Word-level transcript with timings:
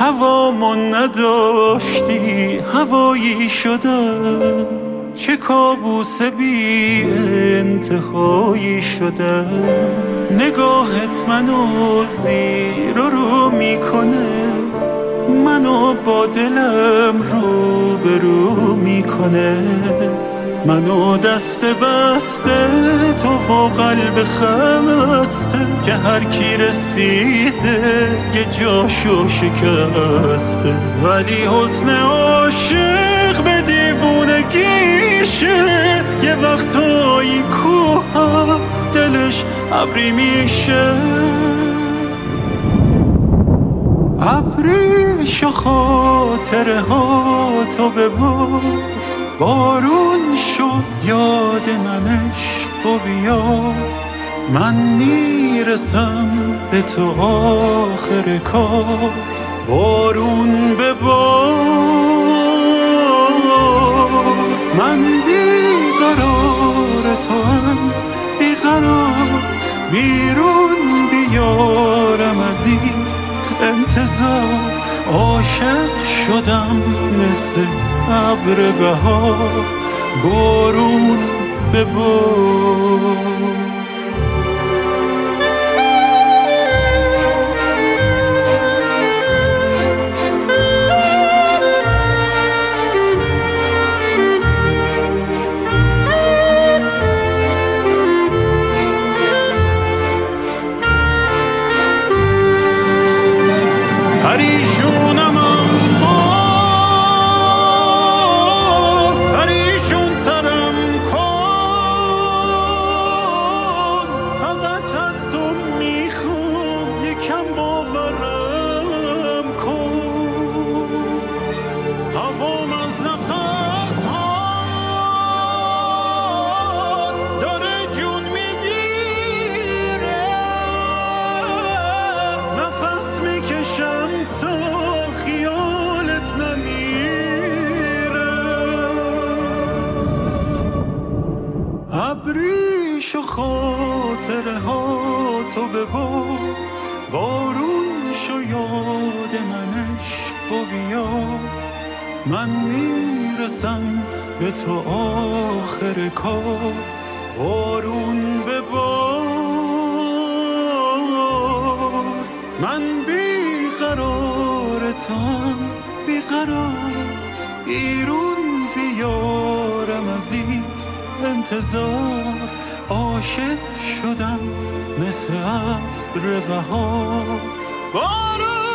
هوامون 0.00 0.94
نداشتی 0.94 2.58
هوایی 2.74 3.48
شده. 3.48 4.12
چه 5.14 5.36
کابوس 5.36 6.22
بی 6.22 7.02
انتهایی 7.60 8.82
شده. 8.82 9.44
نگاهت 10.30 11.24
منو 11.28 12.04
زیر 12.06 12.94
رو 12.94 13.50
می‌کنه. 13.50 14.26
منو 15.44 15.94
با 15.94 16.26
دلم 16.26 17.22
رو 17.32 17.96
به 17.96 18.18
رو 18.18 18.74
می‌کنه. 18.76 19.56
منو 20.66 21.16
دست 21.16 21.64
بسته 21.64 22.68
تو 23.22 23.28
و 23.28 23.68
قلب 23.68 24.24
خسته 24.24 25.58
که 25.86 25.92
هر 25.92 26.24
کی 26.24 26.56
رسیده 26.56 28.08
یه 28.34 28.44
جاشو 28.44 29.28
شکسته. 29.28 30.74
ولی 31.04 31.44
حسن 31.44 31.96
عاشق 31.96 33.42
به 33.44 33.62
دیوونگیشه 33.62 35.64
یه 36.22 36.36
وقتایی 36.36 37.42
کوه 37.42 38.58
دلش 38.94 39.44
ابری 39.72 40.12
میشه. 40.12 40.92
ابریش 44.20 45.44
و 45.44 45.50
خاطره 45.50 46.80
ها 46.80 47.52
تو 47.76 47.90
ببار 47.90 48.99
بارون 49.40 50.36
شو 50.36 50.70
یاد 51.04 51.70
من 51.84 52.06
عشق 52.06 52.86
و 52.86 52.98
بیا 52.98 53.42
من 54.52 54.74
می‌رسم 54.74 56.28
به 56.70 56.82
تو 56.82 57.20
آخر 57.20 58.38
کار. 58.38 59.12
بارون 59.68 60.76
به 60.76 60.94
بار. 60.94 61.54
من 64.78 65.02
بیقرار 65.02 67.16
تو 67.28 67.42
هم 67.42 67.78
بیقرار. 68.38 69.40
بیرون 69.92 71.08
بیارم 71.10 72.38
از 72.38 72.66
این 72.66 73.06
انتظار. 73.62 74.79
عاشق 75.12 76.04
شدم 76.26 76.82
مثل 77.18 77.66
ابر 78.10 78.72
بهار 78.72 79.64
بارون 80.24 81.18
به 81.72 81.84
بار. 81.84 83.79
باشم 133.70 134.10
تا 134.40 134.56
خیالت 135.12 136.36
نمیره. 136.36 136.70
ابریش 141.92 143.14
و 143.14 143.22
خاطره 143.22 144.58
ها 144.58 145.00
تو 145.54 145.68
ببار 145.68 146.38
بارون 147.12 148.12
شو 148.12 148.42
یاد 148.42 149.34
منش 149.50 150.32
و 150.50 150.64
بیا 150.70 151.06
من 152.26 152.50
می‌رسم 152.50 154.02
به 154.40 154.52
تو 154.52 154.78
آخر 154.88 156.08
کار. 156.08 156.99
قرار 163.80 164.80
بی 164.80 165.04
قرار 165.08 165.54
بیقرار. 166.06 166.72
بیرون 167.64 168.36
بیارم 168.74 170.08
از 170.08 170.32
این 170.32 170.64
انتظار. 171.24 172.50
عاشق 172.90 173.58
شدم 173.78 174.40
مثل 174.98 175.34
عبر 175.34 176.40
بهار. 176.48 177.40
بارون 177.94 178.69